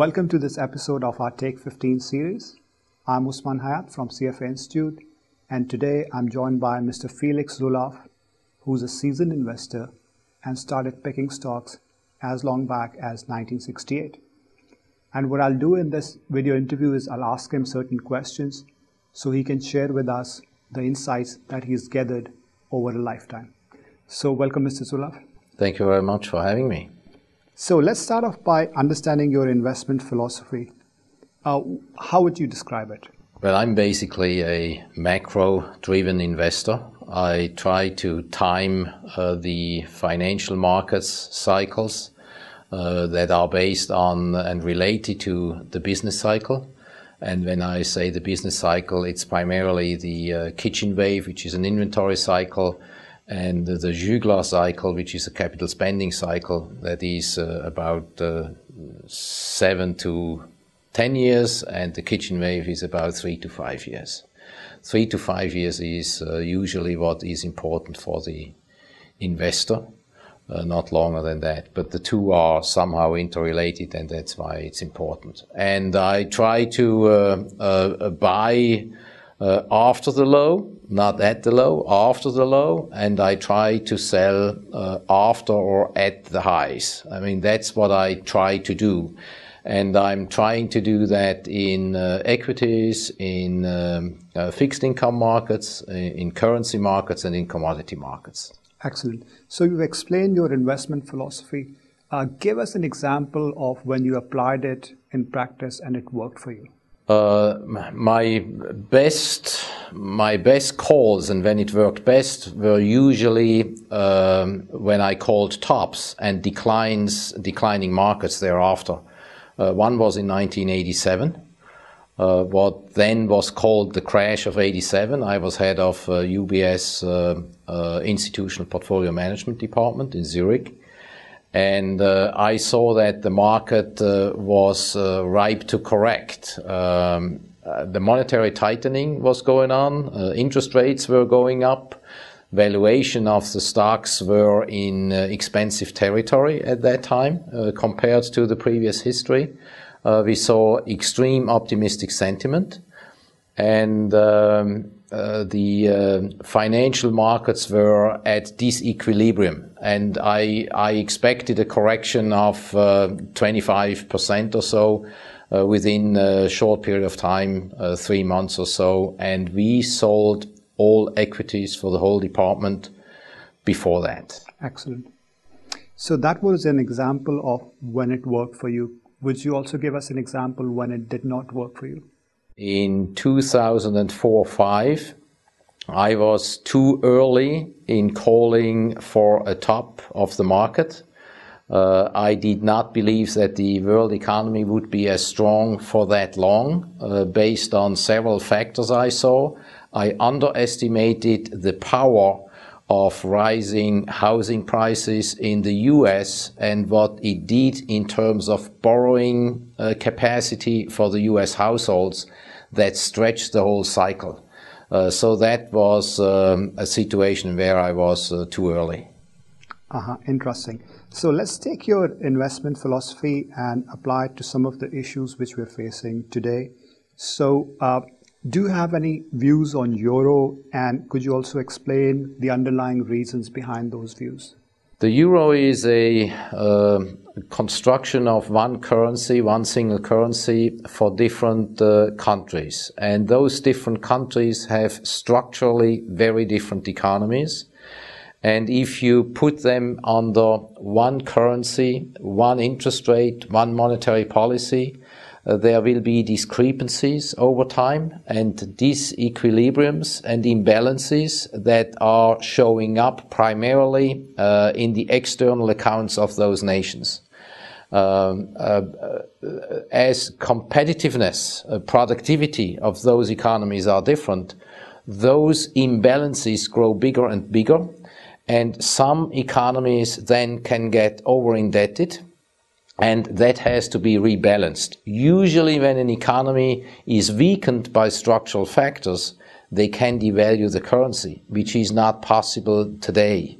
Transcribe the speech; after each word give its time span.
Welcome 0.00 0.28
to 0.28 0.38
this 0.38 0.56
episode 0.56 1.04
of 1.04 1.20
our 1.20 1.30
Take 1.30 1.58
15 1.58 2.00
series. 2.00 2.56
I'm 3.06 3.28
Usman 3.28 3.60
Hayat 3.60 3.92
from 3.92 4.08
CFA 4.08 4.46
Institute, 4.48 4.98
and 5.50 5.68
today 5.68 6.06
I'm 6.10 6.30
joined 6.30 6.58
by 6.58 6.78
Mr. 6.78 7.12
Felix 7.12 7.58
Zulauf, 7.58 8.08
who's 8.62 8.82
a 8.82 8.88
seasoned 8.88 9.30
investor 9.30 9.90
and 10.42 10.58
started 10.58 11.04
picking 11.04 11.28
stocks 11.28 11.80
as 12.22 12.44
long 12.44 12.66
back 12.66 12.94
as 12.94 13.28
1968. 13.28 14.22
And 15.12 15.28
what 15.28 15.42
I'll 15.42 15.58
do 15.58 15.74
in 15.74 15.90
this 15.90 16.16
video 16.30 16.56
interview 16.56 16.94
is 16.94 17.06
I'll 17.06 17.22
ask 17.22 17.52
him 17.52 17.66
certain 17.66 18.00
questions 18.00 18.64
so 19.12 19.32
he 19.32 19.44
can 19.44 19.60
share 19.60 19.88
with 19.88 20.08
us 20.08 20.40
the 20.72 20.80
insights 20.80 21.40
that 21.48 21.64
he's 21.64 21.88
gathered 21.88 22.32
over 22.72 22.92
a 22.92 23.02
lifetime. 23.02 23.52
So, 24.06 24.32
welcome, 24.32 24.64
Mr. 24.64 24.90
Zulauf. 24.90 25.22
Thank 25.58 25.78
you 25.78 25.84
very 25.84 26.02
much 26.02 26.30
for 26.30 26.42
having 26.42 26.70
me. 26.70 26.88
So 27.62 27.76
let's 27.76 28.00
start 28.00 28.24
off 28.24 28.42
by 28.42 28.68
understanding 28.68 29.30
your 29.30 29.46
investment 29.46 30.02
philosophy. 30.02 30.72
Uh, 31.44 31.60
how 31.98 32.22
would 32.22 32.38
you 32.38 32.46
describe 32.46 32.90
it? 32.90 33.06
Well, 33.42 33.54
I'm 33.54 33.74
basically 33.74 34.42
a 34.42 34.82
macro 34.96 35.70
driven 35.82 36.22
investor. 36.22 36.80
I 37.12 37.52
try 37.56 37.90
to 37.90 38.22
time 38.22 38.88
uh, 39.14 39.34
the 39.34 39.82
financial 39.82 40.56
markets 40.56 41.10
cycles 41.36 42.12
uh, 42.72 43.06
that 43.08 43.30
are 43.30 43.46
based 43.46 43.90
on 43.90 44.34
and 44.34 44.64
related 44.64 45.20
to 45.20 45.66
the 45.70 45.80
business 45.80 46.18
cycle. 46.18 46.66
And 47.20 47.44
when 47.44 47.60
I 47.60 47.82
say 47.82 48.08
the 48.08 48.22
business 48.22 48.58
cycle, 48.58 49.04
it's 49.04 49.26
primarily 49.26 49.96
the 49.96 50.32
uh, 50.32 50.50
Kitchin 50.52 50.96
wave, 50.96 51.26
which 51.26 51.44
is 51.44 51.52
an 51.52 51.66
inventory 51.66 52.16
cycle, 52.16 52.80
and 53.30 53.64
the 53.64 53.92
Juglar 53.92 54.44
cycle, 54.44 54.92
which 54.92 55.14
is 55.14 55.28
a 55.28 55.30
capital 55.30 55.68
spending 55.68 56.10
cycle 56.10 56.72
that 56.82 57.00
is 57.00 57.38
uh, 57.38 57.62
about 57.64 58.20
uh, 58.20 58.48
seven 59.06 59.94
to 59.94 60.44
10 60.94 61.14
years, 61.14 61.62
and 61.62 61.94
the 61.94 62.02
Kitchin 62.02 62.40
wave 62.40 62.68
is 62.68 62.82
about 62.82 63.14
three 63.14 63.36
to 63.36 63.48
five 63.48 63.86
years. 63.86 64.24
Three 64.82 65.06
to 65.06 65.16
five 65.16 65.54
years 65.54 65.78
is 65.78 66.22
uh, 66.22 66.38
usually 66.38 66.96
what 66.96 67.22
is 67.22 67.44
important 67.44 67.96
for 67.96 68.20
the 68.20 68.50
investor, 69.20 69.84
not 70.48 70.90
longer 70.90 71.22
than 71.22 71.38
that. 71.40 71.72
But 71.74 71.92
the 71.92 72.00
two 72.00 72.32
are 72.32 72.64
somehow 72.64 73.14
interrelated, 73.14 73.94
and 73.94 74.08
that's 74.08 74.36
why 74.36 74.56
it's 74.56 74.82
important. 74.82 75.44
And 75.54 75.94
I 75.94 76.24
try 76.24 76.64
to 76.64 78.16
buy 78.18 78.86
after 79.40 80.12
the 80.12 80.26
low, 80.26 80.70
not 80.88 81.20
at 81.20 81.42
the 81.44 81.50
low, 81.50 81.86
after 81.88 82.30
the 82.30 82.44
low, 82.44 82.90
and 82.92 83.20
I 83.20 83.36
try 83.36 83.78
to 83.78 83.96
sell 83.96 84.56
uh, 84.72 84.98
after 85.08 85.52
or 85.52 85.96
at 85.96 86.24
the 86.26 86.40
highs. 86.40 87.06
I 87.10 87.20
mean, 87.20 87.40
that's 87.40 87.74
what 87.76 87.90
I 87.90 88.16
try 88.16 88.58
to 88.58 88.74
do. 88.74 89.16
And 89.64 89.96
I'm 89.96 90.26
trying 90.26 90.68
to 90.70 90.80
do 90.80 91.06
that 91.06 91.46
in 91.46 91.94
uh, 91.94 92.22
equities, 92.24 93.12
in 93.18 93.66
um, 93.66 94.18
uh, 94.34 94.50
fixed 94.50 94.82
income 94.82 95.16
markets, 95.16 95.82
in 95.82 96.32
currency 96.32 96.78
markets, 96.78 97.24
and 97.24 97.36
in 97.36 97.46
commodity 97.46 97.96
markets. 97.96 98.52
Excellent. 98.82 99.24
So 99.48 99.64
you've 99.64 99.82
explained 99.82 100.36
your 100.36 100.52
investment 100.52 101.08
philosophy. 101.08 101.74
Uh, 102.10 102.24
give 102.24 102.58
us 102.58 102.74
an 102.74 102.82
example 102.82 103.52
of 103.56 103.84
when 103.84 104.04
you 104.04 104.16
applied 104.16 104.64
it 104.64 104.94
in 105.12 105.26
practice 105.26 105.78
and 105.78 105.94
it 105.94 106.12
worked 106.12 106.38
for 106.38 106.52
you. 106.52 106.66
Uh, 107.10 107.58
my 107.92 108.38
best 108.88 109.66
my 109.90 110.36
best 110.36 110.76
calls 110.76 111.28
and 111.28 111.42
when 111.42 111.58
it 111.58 111.72
worked 111.72 112.04
best 112.04 112.54
were 112.54 112.78
usually 112.78 113.74
um, 113.90 114.60
when 114.70 115.00
I 115.00 115.16
called 115.16 115.60
tops 115.60 116.14
and 116.20 116.40
declines 116.40 117.32
declining 117.32 117.92
markets 117.92 118.38
thereafter. 118.38 118.98
Uh, 119.58 119.72
one 119.72 119.98
was 119.98 120.16
in 120.16 120.28
1987. 120.28 121.34
Uh, 122.16 122.44
what 122.44 122.94
then 122.94 123.26
was 123.26 123.50
called 123.50 123.94
the 123.94 124.00
crash 124.00 124.46
of 124.46 124.56
87. 124.56 125.24
I 125.24 125.38
was 125.38 125.56
head 125.56 125.80
of 125.80 126.06
UBS 126.06 127.02
uh, 127.02 127.42
uh, 127.68 128.02
Institutional 128.02 128.66
Portfolio 128.66 129.10
Management 129.10 129.58
Department 129.58 130.14
in 130.14 130.24
Zurich 130.24 130.79
and 131.52 132.00
uh, 132.00 132.32
I 132.36 132.56
saw 132.56 132.94
that 132.94 133.22
the 133.22 133.30
market 133.30 134.00
uh, 134.00 134.32
was 134.36 134.94
uh, 134.94 135.26
ripe 135.26 135.64
to 135.68 135.78
correct. 135.78 136.58
Um, 136.64 137.40
the 137.84 138.00
monetary 138.00 138.50
tightening 138.50 139.22
was 139.22 139.42
going 139.42 139.70
on, 139.70 140.34
interest 140.34 140.74
rates 140.74 141.08
were 141.08 141.24
going 141.24 141.62
up, 141.62 142.02
valuation 142.52 143.28
of 143.28 143.52
the 143.52 143.60
stocks 143.60 144.22
were 144.22 144.64
in 144.64 145.12
expensive 145.12 145.94
territory 145.94 146.64
at 146.64 146.82
that 146.82 147.02
time 147.04 147.44
compared 147.76 148.24
to 148.24 148.46
the 148.46 148.56
previous 148.56 149.02
history. 149.02 149.54
we 150.04 150.34
saw 150.34 150.78
extreme 150.86 151.48
optimistic 151.48 152.10
sentiment, 152.10 152.80
and 153.56 154.14
um, 154.14 154.90
uh, 155.12 155.44
the 155.44 155.88
uh, 155.88 156.44
financial 156.44 157.10
markets 157.10 157.68
were 157.68 158.20
at 158.26 158.56
disequilibrium, 158.56 159.68
and 159.80 160.18
I, 160.18 160.68
I 160.72 160.92
expected 160.92 161.58
a 161.58 161.64
correction 161.64 162.32
of 162.32 162.74
uh, 162.76 163.08
25% 163.34 164.54
or 164.54 164.62
so 164.62 165.06
uh, 165.52 165.66
within 165.66 166.16
a 166.16 166.48
short 166.48 166.82
period 166.82 167.04
of 167.04 167.16
time, 167.16 167.72
uh, 167.78 167.96
three 167.96 168.22
months 168.22 168.58
or 168.58 168.66
so, 168.66 169.16
and 169.18 169.48
we 169.48 169.82
sold 169.82 170.46
all 170.76 171.12
equities 171.16 171.74
for 171.74 171.90
the 171.90 171.98
whole 171.98 172.20
department 172.20 172.90
before 173.64 174.00
that. 174.02 174.40
Excellent. 174.62 175.12
So 175.96 176.16
that 176.16 176.42
was 176.42 176.64
an 176.64 176.78
example 176.78 177.42
of 177.44 177.68
when 177.82 178.10
it 178.10 178.26
worked 178.26 178.56
for 178.56 178.68
you. 178.68 179.00
Would 179.20 179.44
you 179.44 179.54
also 179.54 179.76
give 179.76 179.94
us 179.94 180.08
an 180.08 180.18
example 180.18 180.70
when 180.70 180.92
it 180.92 181.08
did 181.08 181.24
not 181.24 181.52
work 181.52 181.76
for 181.76 181.86
you? 181.86 182.09
In 182.60 183.14
2004-5, 183.14 185.14
I 185.88 186.14
was 186.14 186.58
too 186.58 187.00
early 187.02 187.72
in 187.86 188.12
calling 188.12 189.00
for 189.00 189.42
a 189.48 189.54
top 189.54 190.02
of 190.14 190.36
the 190.36 190.44
market. 190.44 191.02
Uh, 191.70 192.10
I 192.14 192.34
did 192.34 192.62
not 192.62 192.92
believe 192.92 193.32
that 193.34 193.56
the 193.56 193.80
world 193.80 194.12
economy 194.12 194.64
would 194.64 194.90
be 194.90 195.08
as 195.08 195.26
strong 195.26 195.78
for 195.78 196.06
that 196.08 196.36
long, 196.36 196.94
uh, 197.00 197.24
based 197.24 197.72
on 197.72 197.96
several 197.96 198.38
factors 198.38 198.90
I 198.90 199.08
saw. 199.08 199.56
I 199.94 200.14
underestimated 200.20 201.62
the 201.62 201.72
power 201.72 202.44
of 202.90 203.24
rising 203.24 204.04
housing 204.08 204.64
prices 204.64 205.34
in 205.34 205.62
the 205.62 205.74
US 205.92 206.50
and 206.58 206.90
what 206.90 207.20
it 207.22 207.46
did 207.46 207.88
in 207.88 208.04
terms 208.04 208.48
of 208.48 208.82
borrowing 208.82 209.72
uh, 209.78 209.94
capacity 210.00 210.86
for 210.86 211.08
the 211.08 211.20
US 211.20 211.54
households 211.54 212.26
that 212.72 212.96
stretched 212.96 213.52
the 213.52 213.62
whole 213.62 213.84
cycle. 213.84 214.44
Uh, 214.90 215.08
so 215.08 215.36
that 215.36 215.72
was 215.72 216.18
um, 216.18 216.72
a 216.76 216.84
situation 216.84 217.56
where 217.56 217.78
I 217.78 217.92
was 217.92 218.32
uh, 218.32 218.44
too 218.50 218.72
early. 218.72 219.06
Uh-huh, 219.92 220.16
interesting. 220.26 220.82
So 221.10 221.30
let's 221.30 221.58
take 221.58 221.86
your 221.86 222.06
investment 222.20 222.76
philosophy 222.76 223.50
and 223.56 223.84
apply 223.92 224.26
it 224.26 224.36
to 224.36 224.42
some 224.42 224.66
of 224.66 224.80
the 224.80 224.92
issues 224.92 225.38
which 225.38 225.56
we're 225.56 225.66
facing 225.66 226.28
today. 226.30 226.70
So, 227.14 227.70
do 228.48 228.60
you 228.60 228.68
have 228.68 228.94
any 228.94 229.24
views 229.32 229.74
on 229.74 229.92
euro, 229.92 230.56
and 230.72 231.08
could 231.10 231.22
you 231.22 231.34
also 231.34 231.58
explain 231.58 232.34
the 232.38 232.48
underlying 232.48 233.04
reasons 233.04 233.50
behind 233.50 233.92
those 233.92 234.14
views? 234.14 234.56
The 235.00 235.10
euro 235.10 235.52
is 235.52 235.86
a 235.86 236.30
uh, 236.52 237.00
construction 237.50 238.28
of 238.28 238.50
one 238.50 238.80
currency, 238.80 239.40
one 239.40 239.64
single 239.64 239.98
currency 239.98 240.78
for 240.88 241.14
different 241.14 241.80
uh, 241.80 242.10
countries. 242.18 242.90
And 242.98 243.28
those 243.28 243.60
different 243.60 244.02
countries 244.02 244.66
have 244.66 245.06
structurally 245.06 246.02
very 246.06 246.44
different 246.44 246.88
economies. 246.88 247.66
And 248.42 248.68
if 248.70 249.02
you 249.02 249.24
put 249.24 249.62
them 249.62 250.00
under 250.04 250.56
one 250.78 251.22
currency, 251.22 252.10
one 252.20 252.60
interest 252.60 253.06
rate, 253.08 253.50
one 253.50 253.74
monetary 253.74 254.24
policy, 254.24 255.00
there 255.44 255.80
will 255.80 256.00
be 256.00 256.22
discrepancies 256.22 257.34
over 257.38 257.64
time 257.64 258.20
and 258.26 258.56
disequilibriums 258.76 260.22
and 260.24 260.44
imbalances 260.44 261.48
that 261.52 261.94
are 262.00 262.40
showing 262.42 262.98
up 262.98 263.30
primarily 263.30 264.24
uh, 264.36 264.72
in 264.74 264.92
the 264.92 265.10
external 265.10 265.70
accounts 265.70 266.18
of 266.18 266.36
those 266.36 266.62
nations. 266.62 267.22
Um, 267.92 268.54
uh, 268.56 268.82
uh 269.42 269.82
as 269.90 270.30
competitiveness, 270.38 271.64
uh, 271.68 271.80
productivity 271.80 272.78
of 272.78 273.02
those 273.02 273.30
economies 273.30 273.88
are 273.88 274.00
different, 274.00 274.54
those 275.08 275.72
imbalances 275.72 276.70
grow 276.70 276.94
bigger 276.94 277.26
and 277.26 277.50
bigger, 277.50 277.88
and 278.46 278.82
some 278.82 279.32
economies 279.32 280.16
then 280.26 280.62
can 280.62 280.90
get 280.90 281.20
over 281.24 281.56
indebted 281.56 282.20
and 283.00 283.26
that 283.26 283.58
has 283.58 283.88
to 283.88 283.98
be 283.98 284.16
rebalanced. 284.16 284.96
Usually, 285.04 285.80
when 285.80 285.96
an 285.96 286.10
economy 286.10 286.86
is 287.06 287.32
weakened 287.32 287.92
by 287.92 288.08
structural 288.08 288.66
factors, 288.66 289.34
they 289.72 289.88
can 289.88 290.18
devalue 290.18 290.70
the 290.70 290.80
currency, 290.80 291.42
which 291.48 291.74
is 291.76 291.92
not 291.92 292.22
possible 292.22 292.94
today. 293.00 293.58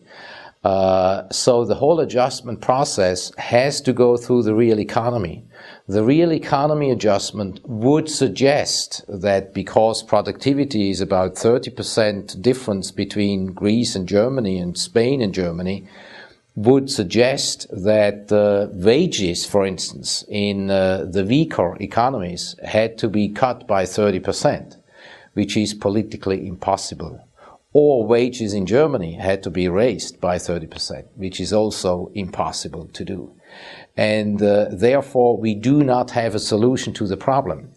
Uh, 0.62 1.26
so 1.31 1.64
the 1.64 1.76
whole 1.76 2.00
adjustment 2.00 2.60
process 2.60 3.32
has 3.38 3.81
to 3.81 3.94
go 3.94 4.16
through 4.19 4.42
the 4.42 4.54
real 4.54 4.78
economy. 4.78 5.42
The 5.88 6.04
real 6.04 6.32
economy 6.32 6.90
adjustment 6.90 7.60
would 7.64 8.10
suggest 8.10 9.02
that 9.08 9.54
because 9.54 10.02
productivity 10.02 10.90
is 10.90 11.00
about 11.00 11.34
30% 11.34 12.42
difference 12.42 12.90
between 12.90 13.46
Greece 13.46 13.96
and 13.96 14.06
Germany 14.06 14.58
and 14.58 14.76
Spain 14.76 15.22
and 15.22 15.32
Germany, 15.32 15.88
would 16.56 16.91
suggest 16.91 17.67
that 17.70 18.31
uh, 18.32 18.69
wages, 18.73 19.47
for 19.47 19.64
instance, 19.64 20.25
in 20.29 20.70
uh, 20.70 21.06
the 21.08 21.25
weaker 21.25 21.76
economies 21.81 22.56
had 22.64 22.99
to 22.99 23.08
be 23.08 23.29
cut 23.29 23.67
by 23.67 23.85
30%, 23.85 24.76
which 25.35 25.56
is 25.56 25.75
politically 25.75 26.47
impossible. 26.47 27.25
Or 27.73 28.05
wages 28.05 28.52
in 28.52 28.67
Germany 28.67 29.14
had 29.14 29.44
to 29.44 29.50
be 29.50 29.69
raised 29.69 30.20
by 30.20 30.37
30%, 30.37 31.06
which 31.14 31.41
is 31.41 31.52
also 31.52 32.11
impossible 32.14 32.88
to 32.88 33.05
do. 33.05 33.32
And 33.97 34.43
uh, 34.43 34.69
therefore, 34.73 35.37
we 35.37 35.55
do 35.55 35.85
not 35.85 36.11
have 36.12 36.35
a 36.35 36.41
solution 36.41 36.93
to 36.94 37.06
the 37.06 37.17
problem. 37.17 37.73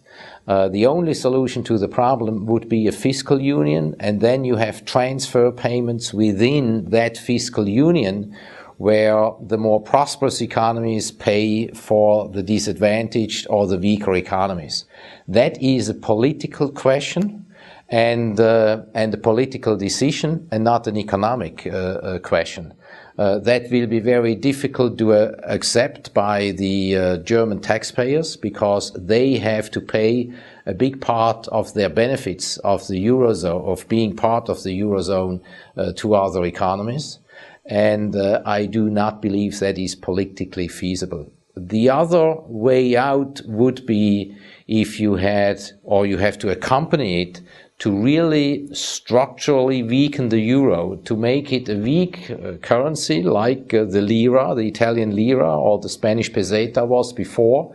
Uh, 0.46 0.68
the 0.68 0.84
only 0.84 1.14
solution 1.14 1.62
to 1.64 1.78
the 1.78 1.88
problem 1.88 2.44
would 2.46 2.68
be 2.68 2.86
a 2.86 2.92
fiscal 2.92 3.40
union, 3.40 3.94
and 3.98 4.20
then 4.20 4.44
you 4.44 4.56
have 4.56 4.84
transfer 4.84 5.50
payments 5.50 6.12
within 6.12 6.90
that 6.90 7.16
fiscal 7.16 7.68
union 7.68 8.36
where 8.78 9.32
the 9.40 9.58
more 9.58 9.80
prosperous 9.80 10.40
economies 10.40 11.10
pay 11.10 11.68
for 11.68 12.28
the 12.28 12.42
disadvantaged 12.42 13.46
or 13.48 13.66
the 13.66 13.78
weaker 13.78 14.14
economies. 14.14 14.84
That 15.28 15.62
is 15.62 15.88
a 15.88 15.94
political 15.94 16.70
question 16.70 17.46
and, 17.88 18.40
uh, 18.40 18.82
and 18.94 19.14
a 19.14 19.18
political 19.18 19.76
decision 19.76 20.48
and 20.50 20.64
not 20.64 20.86
an 20.86 20.96
economic 20.96 21.66
uh, 21.66 21.70
uh, 21.70 22.18
question. 22.18 22.74
Uh, 23.16 23.38
that 23.38 23.70
will 23.70 23.86
be 23.86 24.00
very 24.00 24.34
difficult 24.34 24.98
to 24.98 25.12
uh, 25.12 25.30
accept 25.44 26.12
by 26.12 26.50
the 26.50 26.96
uh, 26.96 27.16
German 27.18 27.60
taxpayers 27.60 28.36
because 28.36 28.92
they 28.94 29.36
have 29.38 29.70
to 29.70 29.80
pay 29.80 30.32
a 30.66 30.74
big 30.74 31.00
part 31.00 31.46
of 31.48 31.72
their 31.74 31.88
benefits 31.88 32.56
of 32.58 32.88
the 32.88 33.06
Eurozone, 33.06 33.64
of 33.64 33.86
being 33.88 34.16
part 34.16 34.48
of 34.48 34.64
the 34.64 34.80
Eurozone 34.80 35.40
to 35.94 36.14
other 36.14 36.44
economies 36.44 37.20
and 37.66 38.14
uh, 38.14 38.42
I 38.44 38.66
do 38.66 38.90
not 38.90 39.22
believe 39.22 39.58
that 39.60 39.78
is 39.78 39.94
politically 39.94 40.68
feasible. 40.68 41.32
The 41.56 41.88
other 41.88 42.34
way 42.46 42.96
out 42.96 43.40
would 43.46 43.86
be 43.86 44.36
if 44.66 44.98
you 44.98 45.14
had, 45.14 45.62
or 45.82 46.04
you 46.04 46.18
have 46.18 46.38
to 46.38 46.50
accompany 46.50 47.22
it, 47.22 47.40
to 47.78 47.92
really 47.92 48.72
structurally 48.72 49.82
weaken 49.82 50.28
the 50.28 50.40
euro, 50.40 50.96
to 51.04 51.16
make 51.16 51.52
it 51.52 51.68
a 51.68 51.76
weak 51.76 52.30
uh, 52.30 52.54
currency 52.58 53.22
like 53.22 53.74
uh, 53.74 53.84
the 53.84 54.00
lira, 54.00 54.54
the 54.54 54.66
Italian 54.66 55.14
lira, 55.14 55.58
or 55.58 55.78
the 55.78 55.88
Spanish 55.88 56.30
peseta 56.30 56.86
was 56.86 57.12
before, 57.12 57.74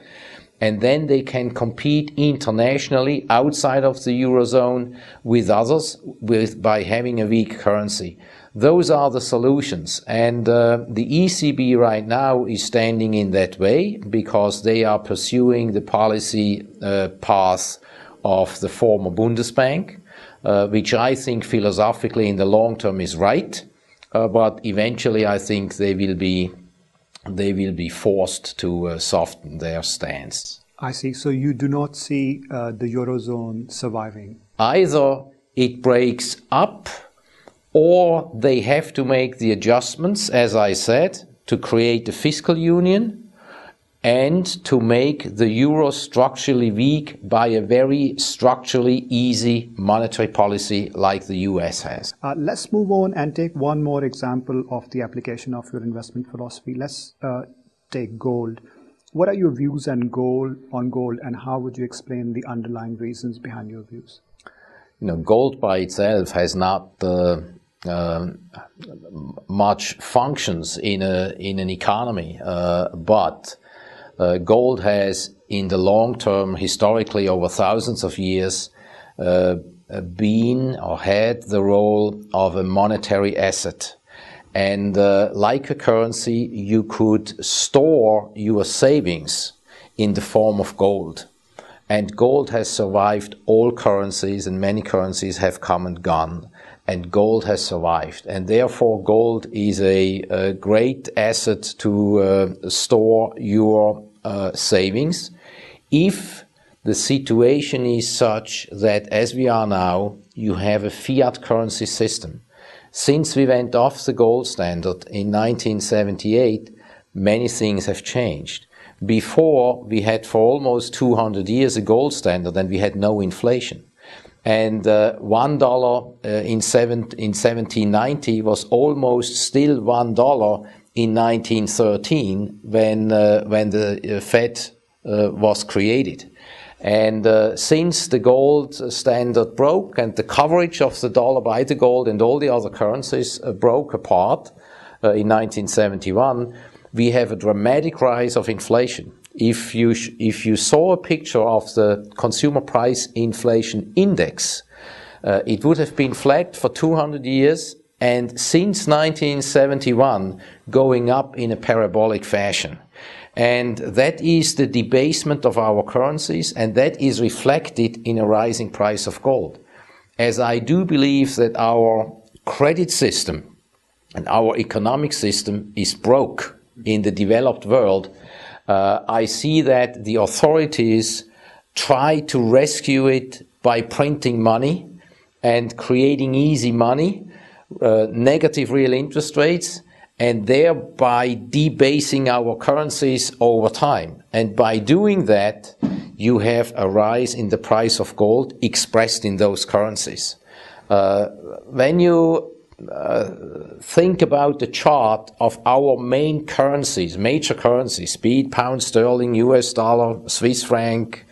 and 0.62 0.82
then 0.82 1.08
they 1.08 1.22
can 1.22 1.52
compete 1.52 2.12
internationally 2.18 3.26
outside 3.30 3.84
of 3.84 4.04
the 4.04 4.22
eurozone 4.22 4.98
with 5.24 5.50
others 5.50 5.98
with, 6.22 6.62
by 6.62 6.84
having 6.84 7.22
a 7.22 7.26
weak 7.26 7.60
currency. 7.60 8.18
Those 8.56 8.90
are 8.90 9.12
the 9.12 9.22
solutions. 9.22 10.02
And 10.08 10.50
uh, 10.50 10.86
the 10.88 11.06
ECB 11.06 11.78
right 11.78 12.06
now 12.06 12.46
is 12.46 12.64
standing 12.64 13.14
in 13.14 13.32
that 13.32 13.60
way 13.60 13.98
because 13.98 14.64
they 14.64 14.84
are 14.84 15.00
pursuing 15.00 15.74
the 15.74 15.82
policy 15.82 16.68
uh, 16.82 17.10
path 17.22 17.78
of 18.26 18.60
the 18.60 18.70
former 18.70 19.12
Bundesbank, 19.12 20.00
uh, 20.44 20.68
which 20.68 20.94
I 20.94 21.16
think 21.16 21.44
philosophically 21.44 22.28
in 22.28 22.38
the 22.38 22.46
long 22.46 22.78
term 22.78 23.02
is 23.02 23.16
right. 23.16 23.64
Uh, 24.12 24.28
but 24.28 24.60
eventually, 24.66 25.28
I 25.28 25.38
think 25.38 25.78
they 25.78 25.94
will 25.94 26.16
be 26.16 26.52
they 27.30 27.54
will 27.54 27.74
be 27.74 27.90
forced 27.90 28.58
to 28.60 28.88
uh, 28.88 28.98
soften 28.98 29.60
their 29.60 29.84
stance. 29.84 30.62
I 30.80 30.92
see. 30.94 31.14
So 31.14 31.30
you 31.30 31.54
do 31.54 31.68
not 31.68 31.96
see 31.96 32.42
uh, 32.50 32.72
the 32.72 32.92
eurozone 32.92 33.72
surviving. 33.72 34.42
Either 34.58 35.26
it 35.56 35.82
breaks 35.82 36.38
up 36.52 36.90
or 37.82 38.30
they 38.34 38.60
have 38.60 38.92
to 38.92 39.06
make 39.06 39.38
the 39.38 39.54
adjustments, 39.54 40.28
as 40.28 40.54
I 40.54 40.74
said, 40.74 41.12
to 41.46 41.58
create 41.58 42.06
the 42.06 42.12
fiscal 42.12 42.58
union 42.58 43.32
and 44.04 44.46
to 44.66 44.82
make 44.82 45.38
the 45.38 45.48
euro 45.48 45.90
structurally 45.90 46.72
weak 46.72 47.08
by 47.24 47.48
a 47.48 47.62
very 47.62 48.16
structurally 48.18 49.06
easy 49.10 49.72
monetary 49.78 50.28
policy 50.28 50.90
like 50.94 51.26
the 51.28 51.38
US 51.52 51.82
has. 51.84 52.14
Uh, 52.22 52.36
let's 52.38 52.74
move 52.74 52.92
on 52.92 53.14
and 53.14 53.34
take 53.34 53.56
one 53.56 53.82
more 53.82 54.04
example 54.04 54.62
of 54.70 54.90
the 54.90 55.02
application 55.02 55.54
of 55.54 55.72
your 55.72 55.82
investment 55.82 56.30
philosophy. 56.30 56.74
Let's 56.74 57.14
uh, 57.22 57.44
take 57.92 58.20
gold. 58.20 58.60
What 59.14 59.30
are 59.30 59.34
your 59.44 59.52
views 59.52 59.88
on 59.88 60.10
gold, 60.10 60.58
on 60.74 60.90
gold, 60.90 61.20
and 61.24 61.34
how 61.46 61.60
would 61.60 61.78
you 61.78 61.86
explain 61.86 62.34
the 62.34 62.44
underlying 62.46 62.98
reasons 62.98 63.40
behind 63.40 63.72
your 63.72 63.84
views? 63.84 64.20
You 65.00 65.08
know, 65.08 65.16
gold 65.16 65.62
by 65.62 65.78
itself 65.78 66.32
has 66.32 66.58
not 66.58 66.92
uh, 67.02 67.40
much 69.48 69.94
functions 69.96 70.78
in 70.78 71.02
a 71.02 71.34
in 71.40 71.60
an 71.60 71.70
economy, 71.70 72.40
uh, 72.44 72.90
but 72.90 73.56
uh, 74.20 74.38
gold 74.38 74.82
has, 74.82 75.34
in 75.48 75.70
the 75.70 75.78
long 75.78 76.18
term, 76.18 76.56
historically 76.56 77.28
over 77.28 77.48
thousands 77.48 78.04
of 78.04 78.18
years, 78.18 78.70
uh, 79.18 79.56
been 80.16 80.78
or 80.80 81.00
had 81.00 81.44
the 81.44 81.64
role 81.64 82.22
of 82.34 82.56
a 82.56 82.64
monetary 82.64 83.38
asset. 83.38 83.96
And 84.54 84.98
uh, 84.98 85.30
like 85.34 85.70
a 85.70 85.76
currency, 85.76 86.50
you 86.52 86.84
could 86.84 87.44
store 87.44 88.32
your 88.36 88.66
savings 88.66 89.54
in 89.96 90.16
the 90.16 90.22
form 90.22 90.60
of 90.60 90.76
gold. 90.76 91.28
And 91.88 92.16
gold 92.16 92.50
has 92.50 92.70
survived 92.70 93.36
all 93.46 93.72
currencies, 93.72 94.48
and 94.48 94.60
many 94.60 94.82
currencies 94.82 95.38
have 95.38 95.62
come 95.62 95.88
and 95.88 96.02
gone 96.02 96.50
and 96.90 97.12
gold 97.12 97.46
has 97.46 97.64
survived. 97.64 98.26
And 98.26 98.48
therefore, 98.48 99.04
gold 99.04 99.46
is 99.52 99.80
a, 99.80 100.24
a 100.32 100.54
great 100.54 101.08
asset 101.16 101.62
to 101.78 102.20
uh, 102.20 102.70
store 102.70 103.32
your 103.38 104.04
uh, 104.24 104.54
savings. 104.54 105.30
If 105.92 106.46
the 106.84 106.96
situation 106.96 107.86
is 107.86 108.10
such 108.10 108.68
that, 108.72 109.08
as 109.10 109.36
we 109.36 109.48
are 109.48 109.68
now, 109.68 110.18
you 110.34 110.56
have 110.56 110.84
a 110.84 110.90
fiat 110.90 111.44
currency 111.44 111.86
system. 111.86 112.42
Since 112.90 113.36
we 113.36 113.46
went 113.46 113.76
off 113.76 114.06
the 114.06 114.14
gold 114.14 114.48
standard 114.48 115.06
in 115.12 115.28
1978, 115.32 116.76
many 117.14 117.48
things 117.48 117.86
have 117.86 118.04
changed. 118.04 118.66
Before, 119.06 119.84
we 119.84 120.02
had 120.02 120.26
for 120.26 120.42
almost 120.42 120.96
200 120.96 121.48
years 121.50 121.78
a 121.78 121.82
gold 121.82 122.14
standard 122.16 122.58
and 122.58 122.68
we 122.68 122.80
had 122.80 122.96
no 122.96 123.22
inflation 123.22 123.89
and 124.46 124.88
uh, 124.88 125.16
one 125.16 125.58
dollar 125.58 126.14
uh, 126.24 126.30
in, 126.30 126.62
seven, 126.62 127.00
in 127.18 127.34
1790 127.34 128.42
was 128.42 128.66
almost 128.66 129.36
still 129.36 129.82
one 129.82 130.14
dollar 130.14 130.70
in 130.96 131.14
1913 131.14 132.60
when 132.64 133.12
uh, 133.12 133.44
when 133.46 133.70
the 133.70 134.18
uh, 134.18 134.20
Fed 134.20 134.60
uh, 135.06 135.30
was 135.32 135.64
created. 135.64 136.32
And 136.82 137.28
uh, 137.28 137.58
since 137.58 138.08
the 138.08 138.20
gold 138.20 138.76
standard 138.94 139.56
broke 139.58 139.98
and 139.98 140.16
the 140.16 140.24
coverage 140.24 140.82
of 140.82 141.00
the 141.02 141.10
dollar 141.10 141.42
by 141.42 141.66
the 141.66 141.76
gold 141.76 142.08
and 142.08 142.22
all 142.22 142.40
the 142.40 142.50
other 142.50 142.70
currencies 142.70 143.38
broke 143.60 143.94
apart 143.94 144.52
in 145.04 145.28
1971, 145.28 146.58
we 146.94 147.12
have 147.12 147.34
a 147.34 147.36
dramatic 147.36 148.00
rise 148.00 148.38
of 148.38 148.48
inflation 148.48 149.12
if 149.40 149.74
you, 149.74 149.92
if 150.20 150.46
you 150.46 150.56
saw 150.56 150.92
a 150.92 150.98
picture 150.98 151.42
of 151.42 151.74
the 151.76 152.12
consumer 152.18 152.62
price 152.62 153.08
inflation 153.16 153.92
index, 153.96 154.64
uh, 155.24 155.42
it 155.46 155.66
would 155.66 155.78
have 155.78 155.96
been 155.96 156.14
flat 156.14 156.56
for 156.56 156.70
200 156.70 157.26
years 157.26 157.76
and 158.02 158.40
since 158.40 158.88
1971 158.88 160.42
going 160.70 161.10
up 161.10 161.38
in 161.38 161.52
a 161.52 161.56
parabolic 161.56 162.24
fashion. 162.24 162.80
And 163.36 163.78
that 163.78 164.22
is 164.22 164.56
the 164.56 164.68
debasement 164.68 165.46
of 165.46 165.58
our 165.58 165.84
currencies, 165.84 166.52
and 166.54 166.76
that 166.76 167.00
is 167.00 167.22
reflected 167.22 168.02
in 168.06 168.18
a 168.18 168.26
rising 168.26 168.70
price 168.70 169.08
of 169.08 169.22
gold. 169.22 169.60
As 170.18 170.40
I 170.40 170.60
do 170.60 170.84
believe 170.84 171.36
that 171.36 171.56
our 171.56 172.12
credit 172.46 172.92
system 172.92 173.56
and 174.16 174.28
our 174.28 174.58
economic 174.58 175.14
system 175.14 175.72
is 175.76 175.94
broke 175.94 176.60
in 176.86 177.04
the 177.04 177.12
developed 177.12 177.66
world, 177.66 178.14
uh, 178.70 179.04
I 179.10 179.26
see 179.26 179.62
that 179.62 180.06
the 180.06 180.16
authorities 180.16 181.26
try 181.74 182.20
to 182.22 182.40
rescue 182.40 183.08
it 183.08 183.46
by 183.64 183.82
printing 183.82 184.44
money 184.44 184.88
and 185.42 185.76
creating 185.76 186.36
easy 186.36 186.72
money, 186.72 187.28
uh, 187.82 188.08
negative 188.12 188.72
real 188.72 188.94
interest 188.94 189.36
rates, 189.36 189.82
and 190.20 190.46
thereby 190.46 191.34
debasing 191.50 192.30
our 192.30 192.56
currencies 192.58 193.32
over 193.40 193.70
time. 193.70 194.22
And 194.34 194.56
by 194.56 194.78
doing 194.78 195.26
that, 195.26 195.76
you 196.16 196.38
have 196.40 196.72
a 196.76 196.88
rise 196.88 197.34
in 197.34 197.50
the 197.50 197.58
price 197.58 198.00
of 198.00 198.16
gold 198.16 198.54
expressed 198.62 199.26
in 199.26 199.38
those 199.38 199.66
currencies. 199.66 200.36
Uh, 200.90 201.30
when 201.66 202.00
you 202.00 202.54
think 203.82 204.22
about 204.22 204.60
the 204.60 204.68
chart 204.68 205.32
of 205.40 205.60
our 205.66 205.98
main 205.98 206.46
currencies, 206.46 207.18
major 207.18 207.54
currencies, 207.54 208.16
be 208.18 208.42
it 208.42 208.52
pound 208.52 208.84
sterling, 208.84 209.36
US 209.36 209.74
dollar, 209.74 210.28
Swiss 210.28 210.64
franc, 210.64 211.26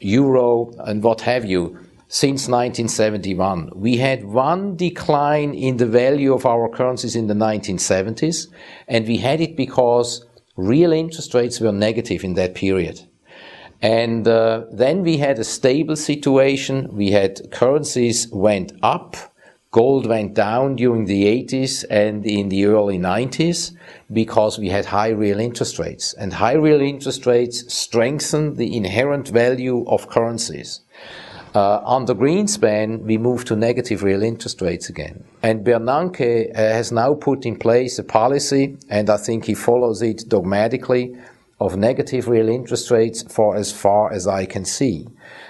euro, 0.00 0.72
and 0.78 1.02
what 1.02 1.22
have 1.22 1.44
you, 1.44 1.78
since 2.08 2.48
1971. 2.48 3.70
We 3.74 3.96
had 3.98 4.24
one 4.24 4.76
decline 4.76 5.54
in 5.54 5.76
the 5.76 5.86
value 5.86 6.34
of 6.34 6.44
our 6.44 6.68
currencies 6.68 7.14
in 7.14 7.28
the 7.28 7.34
1970s, 7.34 8.48
and 8.88 9.06
we 9.06 9.18
had 9.18 9.40
it 9.40 9.56
because 9.56 10.26
real 10.56 10.92
interest 10.92 11.34
rates 11.34 11.60
were 11.60 11.72
negative 11.72 12.24
in 12.24 12.34
that 12.34 12.54
period. 12.54 13.00
And 13.82 14.28
uh, 14.28 14.64
then 14.70 15.02
we 15.02 15.16
had 15.16 15.38
a 15.38 15.44
stable 15.44 15.96
situation. 15.96 16.88
We 16.92 17.12
had 17.12 17.50
currencies 17.50 18.28
went 18.28 18.72
up, 18.82 19.16
gold 19.70 20.06
went 20.06 20.34
down 20.34 20.76
during 20.76 21.04
the 21.04 21.24
80s 21.24 21.84
and 21.90 22.26
in 22.26 22.48
the 22.48 22.64
early 22.64 22.98
90s 22.98 23.72
because 24.12 24.58
we 24.58 24.68
had 24.68 24.86
high 24.86 25.10
real 25.10 25.38
interest 25.38 25.78
rates. 25.78 26.12
And 26.14 26.32
high 26.32 26.54
real 26.54 26.80
interest 26.80 27.24
rates 27.26 27.72
strengthen 27.72 28.56
the 28.56 28.76
inherent 28.76 29.28
value 29.28 29.84
of 29.86 30.08
currencies. 30.08 30.80
Uh, 31.54 31.80
under 31.84 32.14
Greenspan, 32.14 33.02
we 33.02 33.18
moved 33.18 33.48
to 33.48 33.56
negative 33.56 34.04
real 34.04 34.22
interest 34.22 34.60
rates 34.60 34.88
again. 34.88 35.24
And 35.42 35.64
Bernanke 35.64 36.50
uh, 36.50 36.56
has 36.56 36.92
now 36.92 37.14
put 37.14 37.44
in 37.44 37.56
place 37.56 37.98
a 37.98 38.04
policy, 38.04 38.76
and 38.88 39.10
I 39.10 39.16
think 39.16 39.46
he 39.46 39.54
follows 39.54 40.00
it 40.00 40.28
dogmatically, 40.28 41.16
of 41.60 41.76
negative 41.76 42.26
real 42.26 42.48
interest 42.48 42.90
rates 42.90 43.22
for 43.22 43.56
as 43.56 43.70
far 43.70 44.12
as 44.12 44.26
I 44.26 44.46
can 44.46 44.64
see. 44.64 45.06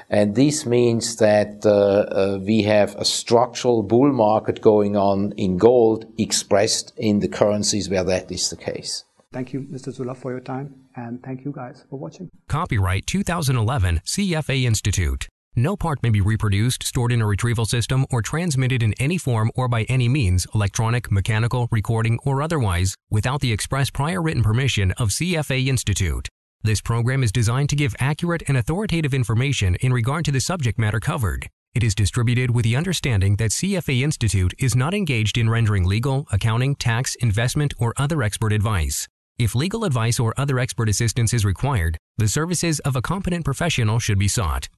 And 0.08 0.34
this 0.34 0.66
means 0.66 1.16
that 1.16 1.64
uh, 1.64 1.70
uh, 1.70 2.38
we 2.42 2.62
have 2.62 2.96
a 2.96 3.04
structural 3.04 3.82
bull 3.84 4.12
market 4.12 4.60
going 4.60 4.96
on 4.96 5.32
in 5.36 5.56
gold 5.56 6.12
expressed 6.18 6.92
in 6.96 7.20
the 7.20 7.28
currencies 7.28 7.88
where 7.88 8.04
that 8.04 8.30
is 8.30 8.50
the 8.50 8.56
case. 8.56 9.04
Thank 9.32 9.52
you, 9.52 9.60
Mr. 9.60 9.96
Zulauf, 9.96 10.16
for 10.16 10.32
your 10.32 10.40
time, 10.40 10.74
and 10.96 11.22
thank 11.22 11.44
you 11.44 11.52
guys 11.52 11.84
for 11.88 12.00
watching. 12.00 12.28
Copyright 12.48 13.06
2011 13.06 14.00
CFA 14.04 14.64
Institute. 14.64 15.28
No 15.56 15.76
part 15.76 16.00
may 16.02 16.10
be 16.10 16.20
reproduced, 16.20 16.84
stored 16.84 17.10
in 17.10 17.20
a 17.20 17.26
retrieval 17.26 17.66
system, 17.66 18.06
or 18.10 18.22
transmitted 18.22 18.84
in 18.84 18.94
any 19.00 19.18
form 19.18 19.50
or 19.56 19.66
by 19.66 19.82
any 19.84 20.08
means, 20.08 20.46
electronic, 20.54 21.10
mechanical, 21.10 21.66
recording, 21.72 22.20
or 22.24 22.40
otherwise, 22.40 22.94
without 23.10 23.40
the 23.40 23.52
express 23.52 23.90
prior 23.90 24.22
written 24.22 24.44
permission 24.44 24.92
of 24.92 25.08
CFA 25.08 25.66
Institute. 25.66 26.28
This 26.62 26.80
program 26.80 27.24
is 27.24 27.32
designed 27.32 27.68
to 27.70 27.76
give 27.76 27.96
accurate 27.98 28.44
and 28.46 28.56
authoritative 28.56 29.12
information 29.12 29.74
in 29.76 29.92
regard 29.92 30.24
to 30.26 30.32
the 30.32 30.40
subject 30.40 30.78
matter 30.78 31.00
covered. 31.00 31.48
It 31.74 31.82
is 31.82 31.94
distributed 31.94 32.52
with 32.52 32.64
the 32.64 32.76
understanding 32.76 33.36
that 33.36 33.50
CFA 33.50 34.02
Institute 34.02 34.54
is 34.58 34.76
not 34.76 34.94
engaged 34.94 35.36
in 35.36 35.50
rendering 35.50 35.84
legal, 35.84 36.26
accounting, 36.30 36.76
tax, 36.76 37.16
investment, 37.16 37.74
or 37.78 37.92
other 37.96 38.22
expert 38.22 38.52
advice. 38.52 39.08
If 39.38 39.54
legal 39.54 39.84
advice 39.84 40.20
or 40.20 40.32
other 40.36 40.58
expert 40.58 40.88
assistance 40.88 41.32
is 41.32 41.44
required, 41.44 41.96
the 42.18 42.28
services 42.28 42.78
of 42.80 42.94
a 42.94 43.02
competent 43.02 43.44
professional 43.44 43.98
should 43.98 44.18
be 44.18 44.28
sought. 44.28 44.68